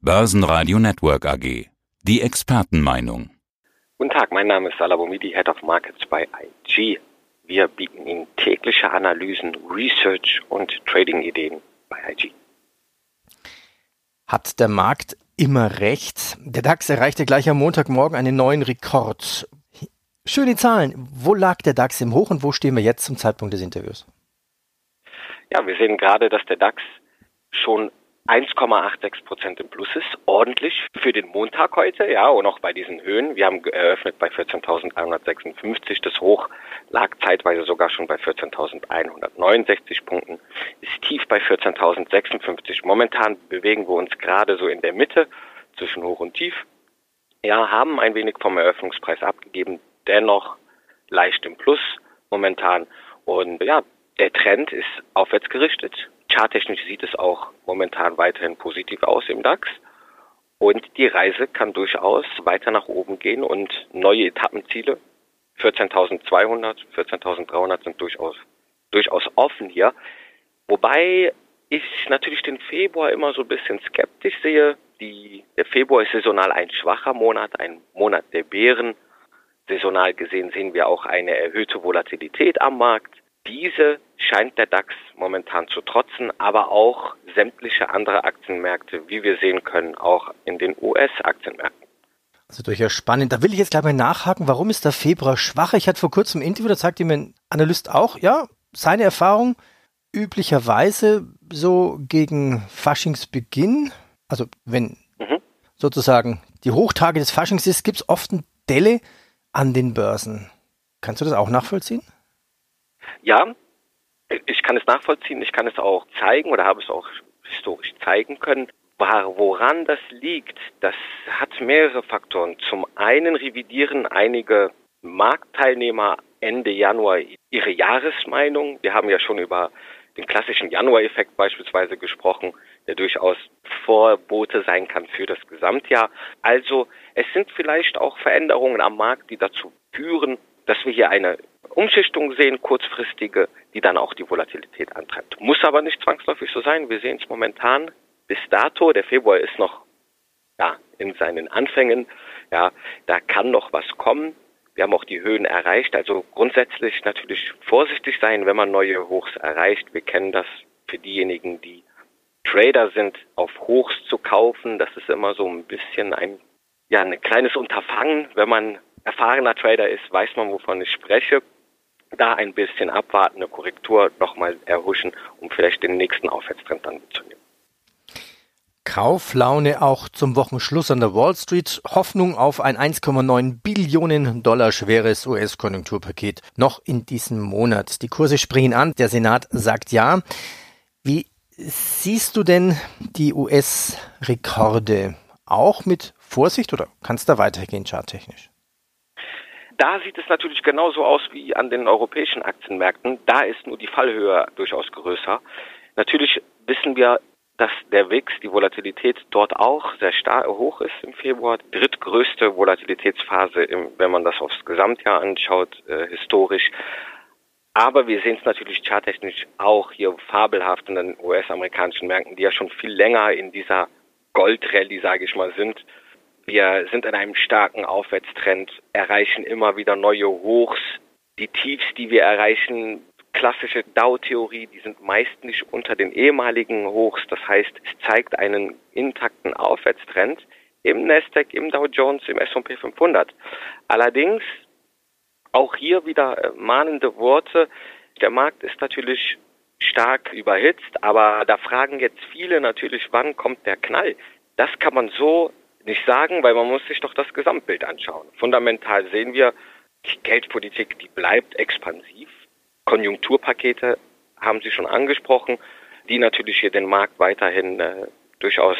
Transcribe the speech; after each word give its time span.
Börsenradio 0.00 0.78
Network 0.78 1.26
AG. 1.26 1.66
Die 2.04 2.22
Expertenmeinung. 2.22 3.30
Guten 3.98 4.10
Tag, 4.10 4.30
mein 4.30 4.46
Name 4.46 4.68
ist 4.68 4.78
Salabomidi, 4.78 5.30
Head 5.30 5.48
of 5.48 5.60
Markets 5.62 6.06
bei 6.06 6.28
IG. 6.68 7.00
Wir 7.42 7.66
bieten 7.66 8.06
Ihnen 8.06 8.28
tägliche 8.36 8.92
Analysen, 8.92 9.56
Research 9.68 10.40
und 10.50 10.72
Trading-Ideen 10.86 11.60
bei 11.88 11.96
IG. 12.12 12.30
Hat 14.28 14.60
der 14.60 14.68
Markt 14.68 15.16
immer 15.36 15.80
recht? 15.80 16.38
Der 16.42 16.62
DAX 16.62 16.88
erreichte 16.88 17.26
gleich 17.26 17.50
am 17.50 17.58
Montagmorgen 17.58 18.16
einen 18.16 18.36
neuen 18.36 18.62
Rekord. 18.62 19.48
Schöne 20.24 20.54
Zahlen. 20.54 21.08
Wo 21.10 21.34
lag 21.34 21.56
der 21.56 21.74
DAX 21.74 22.00
im 22.00 22.14
Hoch 22.14 22.30
und 22.30 22.44
wo 22.44 22.52
stehen 22.52 22.76
wir 22.76 22.84
jetzt 22.84 23.04
zum 23.04 23.16
Zeitpunkt 23.16 23.52
des 23.52 23.62
Interviews? 23.62 24.06
Ja, 25.50 25.66
wir 25.66 25.76
sehen 25.76 25.96
gerade, 25.96 26.28
dass 26.28 26.44
der 26.46 26.56
DAX 26.56 26.80
schon 27.50 27.90
1,86 28.28 29.24
Prozent 29.24 29.58
im 29.58 29.68
Plus 29.68 29.88
ist, 29.94 30.18
ordentlich 30.26 30.86
für 31.00 31.14
den 31.14 31.28
Montag 31.28 31.74
heute, 31.76 32.06
ja, 32.06 32.28
und 32.28 32.44
auch 32.44 32.58
bei 32.58 32.74
diesen 32.74 33.00
Höhen. 33.00 33.36
Wir 33.36 33.46
haben 33.46 33.64
eröffnet 33.64 34.18
bei 34.18 34.28
14.156, 34.28 36.02
das 36.02 36.20
Hoch 36.20 36.46
lag 36.90 37.16
zeitweise 37.24 37.64
sogar 37.64 37.88
schon 37.88 38.06
bei 38.06 38.16
14.169 38.16 40.04
Punkten, 40.04 40.38
ist 40.82 41.00
tief 41.00 41.26
bei 41.26 41.38
14.056. 41.38 42.86
Momentan 42.86 43.38
bewegen 43.48 43.88
wir 43.88 43.94
uns 43.94 44.10
gerade 44.18 44.58
so 44.58 44.68
in 44.68 44.82
der 44.82 44.92
Mitte 44.92 45.26
zwischen 45.78 46.02
Hoch 46.02 46.20
und 46.20 46.34
Tief. 46.34 46.54
Ja, 47.42 47.70
haben 47.70 47.98
ein 47.98 48.14
wenig 48.14 48.34
vom 48.40 48.58
Eröffnungspreis 48.58 49.22
abgegeben, 49.22 49.80
dennoch 50.06 50.56
leicht 51.08 51.46
im 51.46 51.56
Plus 51.56 51.80
momentan. 52.30 52.86
Und 53.24 53.62
ja, 53.62 53.82
der 54.18 54.32
Trend 54.34 54.70
ist 54.72 55.02
aufwärts 55.14 55.48
gerichtet. 55.48 56.10
Charttechnisch 56.38 56.84
sieht 56.86 57.02
es 57.02 57.16
auch 57.16 57.48
momentan 57.66 58.16
weiterhin 58.16 58.56
positiv 58.56 59.02
aus 59.02 59.28
im 59.28 59.42
DAX. 59.42 59.68
Und 60.58 60.86
die 60.96 61.08
Reise 61.08 61.48
kann 61.48 61.72
durchaus 61.72 62.24
weiter 62.44 62.70
nach 62.70 62.86
oben 62.86 63.18
gehen 63.18 63.42
und 63.42 63.88
neue 63.92 64.26
Etappenziele, 64.26 64.98
14.200, 65.58 66.76
14.300 66.94 67.82
sind 67.82 68.00
durchaus, 68.00 68.36
durchaus 68.92 69.24
offen 69.34 69.68
hier. 69.68 69.92
Wobei 70.68 71.32
ich 71.70 71.82
natürlich 72.08 72.42
den 72.42 72.60
Februar 72.60 73.10
immer 73.10 73.32
so 73.32 73.42
ein 73.42 73.48
bisschen 73.48 73.80
skeptisch 73.80 74.40
sehe. 74.40 74.76
Die, 75.00 75.42
der 75.56 75.64
Februar 75.64 76.02
ist 76.02 76.12
saisonal 76.12 76.52
ein 76.52 76.70
schwacher 76.70 77.14
Monat, 77.14 77.58
ein 77.58 77.80
Monat 77.94 78.24
der 78.32 78.44
Bären. 78.44 78.94
Saisonal 79.68 80.14
gesehen 80.14 80.52
sehen 80.52 80.72
wir 80.72 80.86
auch 80.86 81.04
eine 81.04 81.36
erhöhte 81.36 81.82
Volatilität 81.82 82.60
am 82.60 82.78
Markt. 82.78 83.22
Diese 83.48 83.98
scheint 84.16 84.58
der 84.58 84.66
DAX 84.66 84.94
momentan 85.16 85.68
zu 85.68 85.80
trotzen, 85.80 86.30
aber 86.38 86.70
auch 86.70 87.14
sämtliche 87.34 87.88
andere 87.88 88.24
Aktienmärkte, 88.24 89.08
wie 89.08 89.22
wir 89.22 89.38
sehen 89.38 89.64
können, 89.64 89.94
auch 89.94 90.32
in 90.44 90.58
den 90.58 90.76
US-Aktienmärkten. 90.80 91.88
Also 92.48 92.62
durchaus 92.62 92.92
spannend. 92.92 93.32
Da 93.32 93.42
will 93.42 93.52
ich 93.52 93.58
jetzt 93.58 93.70
gleich 93.70 93.82
mal 93.82 93.92
nachhaken, 93.92 94.48
warum 94.48 94.70
ist 94.70 94.84
der 94.84 94.92
Februar 94.92 95.36
schwach? 95.36 95.74
Ich 95.74 95.88
hatte 95.88 96.00
vor 96.00 96.10
kurzem 96.10 96.40
ein 96.40 96.46
Interview, 96.46 96.68
da 96.68 96.76
sagte 96.76 97.04
mir 97.04 97.14
ein 97.14 97.34
Analyst 97.50 97.90
auch, 97.90 98.18
ja, 98.18 98.46
seine 98.72 99.02
Erfahrung 99.02 99.56
üblicherweise 100.12 101.26
so 101.52 101.98
gegen 102.00 102.62
Faschingsbeginn, 102.68 103.92
also 104.28 104.46
wenn 104.64 104.96
mhm. 105.18 105.40
sozusagen 105.76 106.40
die 106.64 106.70
Hochtage 106.70 107.20
des 107.20 107.30
Faschings 107.30 107.66
ist, 107.66 107.84
gibt 107.84 107.98
es 107.98 108.08
oft 108.08 108.32
eine 108.32 108.44
Delle 108.68 109.00
an 109.52 109.74
den 109.74 109.94
Börsen. 109.94 110.50
Kannst 111.00 111.20
du 111.20 111.24
das 111.24 111.34
auch 111.34 111.50
nachvollziehen? 111.50 112.02
Ja, 113.22 113.54
ich 114.46 114.62
kann 114.62 114.76
es 114.76 114.86
nachvollziehen, 114.86 115.42
ich 115.42 115.52
kann 115.52 115.66
es 115.66 115.78
auch 115.78 116.06
zeigen 116.20 116.50
oder 116.50 116.64
habe 116.64 116.82
es 116.82 116.90
auch 116.90 117.08
historisch 117.44 117.94
zeigen 118.04 118.38
können. 118.40 118.68
Woran 118.98 119.84
das 119.84 120.00
liegt, 120.10 120.58
das 120.80 120.94
hat 121.30 121.60
mehrere 121.60 122.02
Faktoren. 122.02 122.58
Zum 122.68 122.84
einen 122.96 123.36
revidieren 123.36 124.06
einige 124.06 124.72
Marktteilnehmer 125.02 126.16
Ende 126.40 126.70
Januar 126.70 127.20
ihre 127.50 127.70
Jahresmeinung. 127.70 128.78
Wir 128.82 128.94
haben 128.94 129.08
ja 129.08 129.20
schon 129.20 129.38
über 129.38 129.70
den 130.16 130.26
klassischen 130.26 130.70
Januar-Effekt 130.70 131.36
beispielsweise 131.36 131.96
gesprochen, 131.96 132.52
der 132.88 132.96
durchaus 132.96 133.36
Vorbote 133.84 134.64
sein 134.64 134.88
kann 134.88 135.06
für 135.06 135.26
das 135.26 135.38
Gesamtjahr. 135.46 136.10
Also 136.42 136.88
es 137.14 137.26
sind 137.32 137.50
vielleicht 137.52 137.96
auch 137.98 138.18
Veränderungen 138.18 138.80
am 138.80 138.96
Markt, 138.96 139.30
die 139.30 139.36
dazu 139.36 139.72
führen, 139.92 140.38
dass 140.66 140.84
wir 140.84 140.92
hier 140.92 141.08
eine 141.10 141.38
Umschichtung 141.78 142.34
sehen, 142.34 142.60
kurzfristige, 142.60 143.48
die 143.72 143.80
dann 143.80 143.96
auch 143.96 144.12
die 144.12 144.28
Volatilität 144.28 144.96
antreibt. 144.96 145.40
Muss 145.40 145.62
aber 145.62 145.80
nicht 145.80 146.02
zwangsläufig 146.02 146.50
so 146.50 146.60
sein. 146.60 146.90
Wir 146.90 146.98
sehen 146.98 147.20
es 147.22 147.28
momentan 147.28 147.92
bis 148.26 148.38
dato. 148.50 148.92
Der 148.92 149.04
Februar 149.04 149.38
ist 149.38 149.56
noch 149.60 149.82
ja, 150.58 150.76
in 150.98 151.14
seinen 151.14 151.46
Anfängen. 151.46 152.08
Ja, 152.50 152.72
da 153.06 153.20
kann 153.20 153.52
noch 153.52 153.72
was 153.72 153.86
kommen. 153.96 154.34
Wir 154.74 154.82
haben 154.82 154.92
auch 154.92 155.04
die 155.04 155.20
Höhen 155.20 155.44
erreicht. 155.44 155.94
Also 155.94 156.24
grundsätzlich 156.34 157.04
natürlich 157.04 157.52
vorsichtig 157.60 158.18
sein, 158.20 158.44
wenn 158.44 158.56
man 158.56 158.72
neue 158.72 159.08
Hochs 159.08 159.36
erreicht. 159.36 159.94
Wir 159.94 160.00
kennen 160.00 160.32
das 160.32 160.46
für 160.88 160.98
diejenigen, 160.98 161.60
die 161.60 161.84
Trader 162.42 162.90
sind, 162.90 163.16
auf 163.36 163.52
Hochs 163.68 163.94
zu 164.08 164.18
kaufen. 164.18 164.80
Das 164.80 164.90
ist 164.96 165.08
immer 165.08 165.34
so 165.34 165.48
ein 165.48 165.62
bisschen 165.62 166.12
ein, 166.12 166.40
ja, 166.88 167.02
ein 167.02 167.20
kleines 167.20 167.54
Unterfangen, 167.54 168.26
wenn 168.34 168.48
man 168.48 168.78
erfahrener 169.04 169.54
Trader 169.54 169.88
ist, 169.88 170.10
weiß 170.10 170.30
man, 170.34 170.50
wovon 170.50 170.80
ich 170.80 170.90
spreche. 170.90 171.40
Da 172.16 172.34
ein 172.34 172.54
bisschen 172.54 172.90
abwarten, 172.90 173.36
eine 173.36 173.48
Korrektur 173.48 174.10
nochmal 174.18 174.56
erhuschen, 174.66 175.12
um 175.40 175.50
vielleicht 175.50 175.82
den 175.82 175.96
nächsten 175.96 176.28
Aufwärtstrend 176.28 176.84
dann 176.86 176.94
mitzunehmen. 176.94 177.38
Kauflaune 178.88 179.82
auch 179.82 180.08
zum 180.08 180.34
Wochenschluss 180.34 180.90
an 180.90 181.00
der 181.00 181.14
Wall 181.14 181.36
Street. 181.36 181.82
Hoffnung 181.86 182.36
auf 182.36 182.62
ein 182.62 182.78
1,9 182.78 183.60
Billionen 183.62 184.42
Dollar 184.42 184.72
schweres 184.72 185.26
US-Konjunkturpaket 185.26 186.40
noch 186.56 186.80
in 186.84 187.04
diesem 187.04 187.38
Monat. 187.38 188.00
Die 188.00 188.08
Kurse 188.08 188.38
springen 188.38 188.72
an. 188.72 188.94
Der 188.96 189.10
Senat 189.10 189.46
sagt 189.50 189.92
ja. 189.92 190.22
Wie 191.04 191.26
siehst 191.58 192.36
du 192.38 192.44
denn 192.44 192.78
die 192.98 193.34
US-Rekorde? 193.34 195.16
Auch 195.44 195.84
mit 195.84 196.14
Vorsicht 196.18 196.72
oder 196.72 196.88
kann 197.02 197.16
es 197.16 197.26
da 197.26 197.36
weitergehen 197.36 197.84
charttechnisch? 197.84 198.50
Da 199.78 200.00
sieht 200.00 200.18
es 200.18 200.28
natürlich 200.28 200.62
genauso 200.64 201.04
aus 201.04 201.22
wie 201.30 201.54
an 201.54 201.70
den 201.70 201.86
europäischen 201.86 202.42
Aktienmärkten. 202.42 203.20
Da 203.26 203.42
ist 203.42 203.64
nur 203.66 203.78
die 203.78 203.86
Fallhöhe 203.86 204.46
durchaus 204.56 204.90
größer. 204.90 205.40
Natürlich 205.94 206.42
wissen 206.66 206.96
wir, 206.96 207.20
dass 207.58 207.70
der 207.92 208.10
WIX, 208.10 208.32
die 208.42 208.50
Volatilität 208.50 209.24
dort 209.30 209.54
auch 209.54 209.94
sehr 210.00 210.12
stark 210.12 210.46
hoch 210.48 210.80
ist 210.80 210.94
im 211.02 211.12
Februar. 211.12 211.58
Drittgrößte 211.70 212.56
Volatilitätsphase, 212.56 213.62
im, 213.62 213.90
wenn 213.98 214.10
man 214.10 214.24
das 214.24 214.40
aufs 214.40 214.64
Gesamtjahr 214.64 215.20
anschaut, 215.20 215.82
äh, 215.86 216.08
historisch. 216.08 216.70
Aber 217.72 218.08
wir 218.08 218.20
sehen 218.22 218.36
es 218.38 218.44
natürlich 218.44 218.82
charttechnisch 218.82 219.46
auch 219.58 219.92
hier 219.92 220.16
fabelhaft 220.26 220.88
in 220.88 220.96
den 220.96 221.16
US-amerikanischen 221.20 222.08
Märkten, 222.08 222.34
die 222.34 222.42
ja 222.42 222.50
schon 222.50 222.70
viel 222.70 222.90
länger 222.90 223.30
in 223.30 223.52
dieser 223.52 223.88
Goldrallye, 224.32 225.00
sage 225.00 225.24
ich 225.24 225.36
mal, 225.36 225.52
sind. 225.56 225.84
Wir 226.48 226.86
sind 226.90 227.04
in 227.04 227.14
einem 227.14 227.34
starken 227.34 227.84
Aufwärtstrend, 227.84 228.72
erreichen 228.94 229.44
immer 229.44 229.76
wieder 229.76 229.96
neue 229.96 230.26
Hochs. 230.26 230.80
Die 231.38 231.48
Tiefs, 231.48 231.84
die 231.98 232.08
wir 232.08 232.22
erreichen, 232.22 233.02
klassische 233.34 233.84
Dow-Theorie, 233.94 234.66
die 234.66 234.78
sind 234.78 235.02
meist 235.02 235.44
nicht 235.44 235.70
unter 235.70 235.94
den 235.94 236.10
ehemaligen 236.10 236.86
Hochs. 236.86 237.20
Das 237.28 237.38
heißt, 237.46 237.72
es 237.84 238.08
zeigt 238.08 238.38
einen 238.38 238.76
intakten 238.92 239.52
Aufwärtstrend 239.52 240.40
im 240.84 241.06
Nasdaq, 241.06 241.52
im 241.52 241.70
Dow 241.70 241.84
Jones, 241.84 242.22
im 242.28 242.38
S&P 242.38 242.78
500. 242.78 243.34
Allerdings 243.86 244.42
auch 245.52 245.76
hier 245.76 246.06
wieder 246.06 246.42
äh, 246.42 246.50
mahnende 246.56 247.14
Worte. 247.16 247.68
Der 248.22 248.30
Markt 248.30 248.62
ist 248.62 248.80
natürlich 248.80 249.36
stark 249.80 250.32
überhitzt, 250.32 251.02
aber 251.02 251.44
da 251.46 251.58
fragen 251.58 252.00
jetzt 252.00 252.24
viele 252.32 252.58
natürlich, 252.62 253.06
wann 253.10 253.36
kommt 253.36 253.66
der 253.66 253.76
Knall? 253.76 254.16
Das 254.56 254.70
kann 254.78 254.94
man 254.94 255.10
so 255.10 255.52
nicht 255.88 256.06
sagen, 256.06 256.42
weil 256.42 256.54
man 256.54 256.68
muss 256.68 256.86
sich 256.86 257.00
doch 257.00 257.14
das 257.14 257.32
Gesamtbild 257.34 257.82
anschauen. 257.82 258.28
Fundamental 258.38 259.10
sehen 259.10 259.32
wir, 259.32 259.52
die 260.06 260.18
Geldpolitik, 260.22 260.98
die 261.00 261.08
bleibt 261.08 261.58
expansiv. 261.58 262.28
Konjunkturpakete 262.84 263.98
haben 264.40 264.60
Sie 264.62 264.70
schon 264.70 264.86
angesprochen, 264.86 265.58
die 266.08 266.18
natürlich 266.18 266.60
hier 266.60 266.70
den 266.70 266.86
Markt 266.86 267.18
weiterhin 267.18 267.80
äh, 267.80 268.06
durchaus 268.38 268.76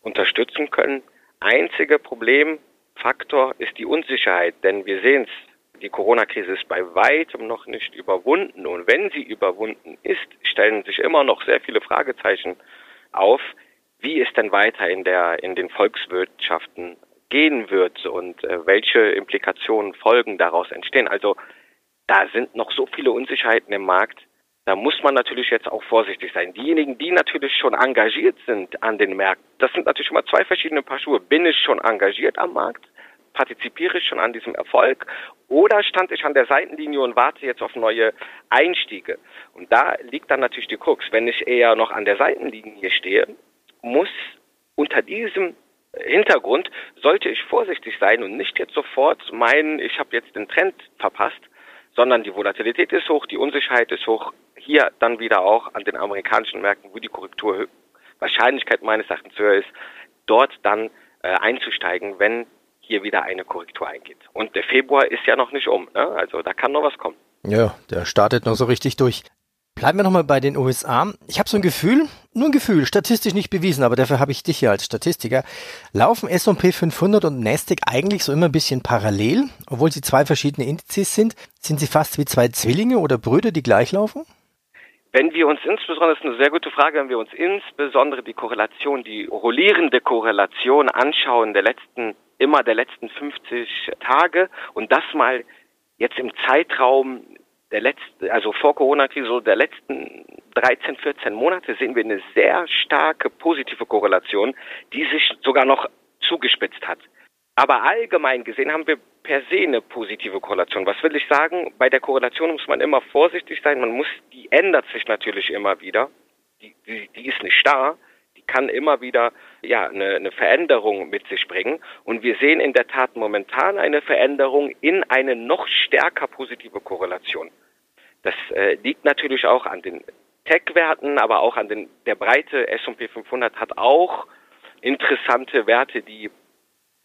unterstützen 0.00 0.70
können. 0.70 1.02
Einziger 1.40 1.98
Problemfaktor 1.98 3.54
ist 3.58 3.78
die 3.78 3.86
Unsicherheit, 3.86 4.54
denn 4.64 4.84
wir 4.84 5.00
sehen 5.00 5.24
es, 5.24 5.80
die 5.80 5.88
Corona-Krise 5.88 6.52
ist 6.52 6.68
bei 6.68 6.82
weitem 6.94 7.46
noch 7.46 7.66
nicht 7.66 7.94
überwunden. 7.94 8.66
Und 8.66 8.86
wenn 8.86 9.10
sie 9.10 9.22
überwunden 9.22 9.98
ist, 10.02 10.28
stellen 10.42 10.84
sich 10.84 10.98
immer 10.98 11.24
noch 11.24 11.44
sehr 11.44 11.60
viele 11.60 11.80
Fragezeichen 11.80 12.56
auf, 13.10 13.40
wie 14.02 14.20
es 14.20 14.32
denn 14.34 14.52
weiter 14.52 14.88
in 14.88 15.04
der 15.04 15.42
in 15.42 15.54
den 15.54 15.70
Volkswirtschaften 15.70 16.96
gehen 17.30 17.70
wird 17.70 18.04
und 18.04 18.44
äh, 18.44 18.66
welche 18.66 19.00
Implikationen 19.00 19.94
Folgen 19.94 20.36
daraus 20.36 20.70
entstehen. 20.70 21.08
Also 21.08 21.36
da 22.06 22.26
sind 22.32 22.54
noch 22.54 22.70
so 22.72 22.86
viele 22.94 23.10
Unsicherheiten 23.10 23.72
im 23.72 23.84
Markt. 23.86 24.20
Da 24.66 24.76
muss 24.76 25.02
man 25.02 25.14
natürlich 25.14 25.50
jetzt 25.50 25.66
auch 25.66 25.82
vorsichtig 25.84 26.30
sein. 26.34 26.52
Diejenigen, 26.52 26.98
die 26.98 27.10
natürlich 27.10 27.56
schon 27.56 27.74
engagiert 27.74 28.36
sind 28.46 28.82
an 28.82 28.98
den 28.98 29.16
Märkten, 29.16 29.44
das 29.58 29.72
sind 29.72 29.86
natürlich 29.86 30.10
immer 30.10 30.26
zwei 30.26 30.44
verschiedene 30.44 30.82
Paar 30.82 30.98
Schuhe. 30.98 31.20
Bin 31.20 31.46
ich 31.46 31.56
schon 31.56 31.80
engagiert 31.80 32.38
am 32.38 32.52
Markt? 32.52 32.84
Partizipiere 33.32 33.98
ich 33.98 34.04
schon 34.04 34.20
an 34.20 34.34
diesem 34.34 34.54
Erfolg? 34.54 35.06
Oder 35.48 35.82
stand 35.82 36.12
ich 36.12 36.24
an 36.24 36.34
der 36.34 36.46
Seitenlinie 36.46 37.00
und 37.00 37.16
warte 37.16 37.46
jetzt 37.46 37.62
auf 37.62 37.74
neue 37.74 38.12
Einstiege? 38.50 39.18
Und 39.54 39.72
da 39.72 39.96
liegt 40.10 40.30
dann 40.30 40.40
natürlich 40.40 40.68
die 40.68 40.76
Krux. 40.76 41.06
Wenn 41.12 41.26
ich 41.26 41.46
eher 41.46 41.74
noch 41.76 41.90
an 41.90 42.04
der 42.04 42.16
Seitenlinie 42.18 42.90
stehe, 42.90 43.26
muss 43.82 44.08
unter 44.74 45.02
diesem 45.02 45.54
Hintergrund 45.94 46.70
sollte 47.02 47.28
ich 47.28 47.42
vorsichtig 47.44 47.94
sein 48.00 48.22
und 48.22 48.36
nicht 48.36 48.58
jetzt 48.58 48.72
sofort 48.72 49.20
meinen, 49.32 49.78
ich 49.78 49.98
habe 49.98 50.16
jetzt 50.16 50.34
den 50.34 50.48
Trend 50.48 50.74
verpasst, 50.98 51.40
sondern 51.94 52.22
die 52.22 52.34
Volatilität 52.34 52.92
ist 52.92 53.08
hoch, 53.08 53.26
die 53.26 53.36
Unsicherheit 53.36 53.92
ist 53.92 54.06
hoch. 54.06 54.32
Hier 54.56 54.90
dann 55.00 55.18
wieder 55.18 55.42
auch 55.42 55.74
an 55.74 55.84
den 55.84 55.96
amerikanischen 55.96 56.62
Märkten, 56.62 56.90
wo 56.94 56.98
die 56.98 57.08
Korrektur 57.08 57.66
Wahrscheinlichkeit 58.20 58.82
meines 58.82 59.10
Erachtens 59.10 59.36
höher 59.36 59.54
ist, 59.54 59.68
dort 60.26 60.52
dann 60.62 60.90
äh, 61.22 61.28
einzusteigen, 61.28 62.18
wenn 62.18 62.46
hier 62.80 63.02
wieder 63.02 63.24
eine 63.24 63.44
Korrektur 63.44 63.88
eingeht. 63.88 64.18
Und 64.32 64.54
der 64.54 64.62
Februar 64.64 65.10
ist 65.10 65.26
ja 65.26 65.36
noch 65.36 65.52
nicht 65.52 65.68
um, 65.68 65.88
ne? 65.92 66.08
also 66.08 66.40
da 66.42 66.54
kann 66.54 66.72
noch 66.72 66.82
was 66.82 66.96
kommen. 66.98 67.16
Ja, 67.44 67.74
der 67.90 68.04
startet 68.04 68.46
noch 68.46 68.54
so 68.54 68.64
richtig 68.64 68.96
durch. 68.96 69.24
Bleiben 69.74 69.98
wir 69.98 70.04
nochmal 70.04 70.24
bei 70.24 70.38
den 70.38 70.56
USA. 70.56 71.12
Ich 71.26 71.38
habe 71.38 71.48
so 71.48 71.56
ein 71.56 71.62
Gefühl, 71.62 72.06
nur 72.34 72.48
ein 72.48 72.52
Gefühl, 72.52 72.86
statistisch 72.86 73.34
nicht 73.34 73.50
bewiesen, 73.50 73.82
aber 73.82 73.96
dafür 73.96 74.20
habe 74.20 74.30
ich 74.30 74.42
dich 74.42 74.58
hier 74.58 74.70
als 74.70 74.84
Statistiker. 74.84 75.42
Laufen 75.92 76.28
S&P 76.28 76.72
500 76.72 77.24
und 77.24 77.40
Nasdaq 77.40 77.78
eigentlich 77.90 78.22
so 78.22 78.32
immer 78.32 78.46
ein 78.46 78.52
bisschen 78.52 78.82
parallel, 78.82 79.48
obwohl 79.68 79.90
sie 79.90 80.00
zwei 80.00 80.24
verschiedene 80.24 80.68
Indizes 80.68 81.14
sind? 81.14 81.34
Sind 81.58 81.80
sie 81.80 81.86
fast 81.86 82.18
wie 82.18 82.24
zwei 82.24 82.48
Zwillinge 82.48 82.98
oder 82.98 83.18
Brüder, 83.18 83.50
die 83.50 83.62
gleich 83.62 83.92
laufen? 83.92 84.24
Wenn 85.10 85.32
wir 85.34 85.46
uns 85.46 85.60
insbesondere, 85.64 86.14
das 86.14 86.20
ist 86.20 86.26
eine 86.26 86.36
sehr 86.38 86.50
gute 86.50 86.70
Frage, 86.70 86.98
wenn 86.98 87.08
wir 87.08 87.18
uns 87.18 87.32
insbesondere 87.34 88.22
die 88.22 88.32
Korrelation, 88.34 89.04
die 89.04 89.26
rollierende 89.26 90.00
Korrelation 90.00 90.88
anschauen 90.88 91.54
der 91.54 91.62
letzten, 91.62 92.14
immer 92.38 92.62
der 92.62 92.74
letzten 92.74 93.08
50 93.08 93.68
Tage 94.00 94.48
und 94.74 94.92
das 94.92 95.04
mal 95.12 95.44
jetzt 95.98 96.18
im 96.18 96.32
Zeitraum 96.46 97.24
der 97.72 97.80
letzten, 97.80 98.30
also 98.30 98.52
vor 98.52 98.74
Corona-Krise, 98.74 99.26
so 99.26 99.40
der 99.40 99.56
letzten 99.56 100.24
13, 100.54 100.96
14 100.96 101.32
Monate 101.32 101.74
sehen 101.76 101.94
wir 101.96 102.04
eine 102.04 102.22
sehr 102.34 102.68
starke 102.68 103.30
positive 103.30 103.86
Korrelation, 103.86 104.54
die 104.92 105.04
sich 105.04 105.32
sogar 105.42 105.64
noch 105.64 105.88
zugespitzt 106.20 106.86
hat. 106.86 106.98
Aber 107.56 107.82
allgemein 107.82 108.44
gesehen 108.44 108.72
haben 108.72 108.86
wir 108.86 108.98
per 109.22 109.42
se 109.50 109.58
eine 109.58 109.80
positive 109.80 110.40
Korrelation. 110.40 110.86
Was 110.86 111.02
will 111.02 111.14
ich 111.16 111.26
sagen? 111.28 111.72
Bei 111.78 111.88
der 111.90 112.00
Korrelation 112.00 112.52
muss 112.52 112.66
man 112.66 112.80
immer 112.80 113.00
vorsichtig 113.00 113.60
sein. 113.62 113.80
Man 113.80 113.92
muss, 113.92 114.06
die 114.32 114.50
ändert 114.50 114.86
sich 114.92 115.06
natürlich 115.06 115.50
immer 115.50 115.80
wieder. 115.80 116.10
Die, 116.60 116.74
die, 116.86 117.08
die 117.14 117.26
ist 117.26 117.42
nicht 117.42 117.56
starr. 117.56 117.98
Die 118.36 118.42
kann 118.42 118.68
immer 118.70 119.00
wieder 119.02 119.32
ja 119.60 119.86
eine, 119.88 120.16
eine 120.16 120.32
Veränderung 120.32 121.10
mit 121.10 121.26
sich 121.28 121.46
bringen. 121.46 121.78
Und 122.04 122.22
wir 122.22 122.36
sehen 122.36 122.60
in 122.60 122.72
der 122.72 122.86
Tat 122.86 123.16
momentan 123.16 123.78
eine 123.78 124.00
Veränderung 124.00 124.74
in 124.80 125.04
eine 125.04 125.36
noch 125.36 125.68
stärker 125.68 126.26
positive 126.26 126.80
Korrelation. 126.80 127.50
Das 128.22 128.34
äh, 128.54 128.74
liegt 128.82 129.04
natürlich 129.04 129.46
auch 129.46 129.66
an 129.66 129.82
den 129.82 130.02
Tech-Werten, 130.44 131.18
aber 131.18 131.40
auch 131.40 131.56
an 131.56 131.68
den, 131.68 131.88
der 132.06 132.14
breite 132.14 132.68
S&P 132.68 133.08
500 133.08 133.56
hat 133.56 133.78
auch 133.78 134.26
interessante 134.80 135.66
Werte, 135.66 136.02
die 136.02 136.30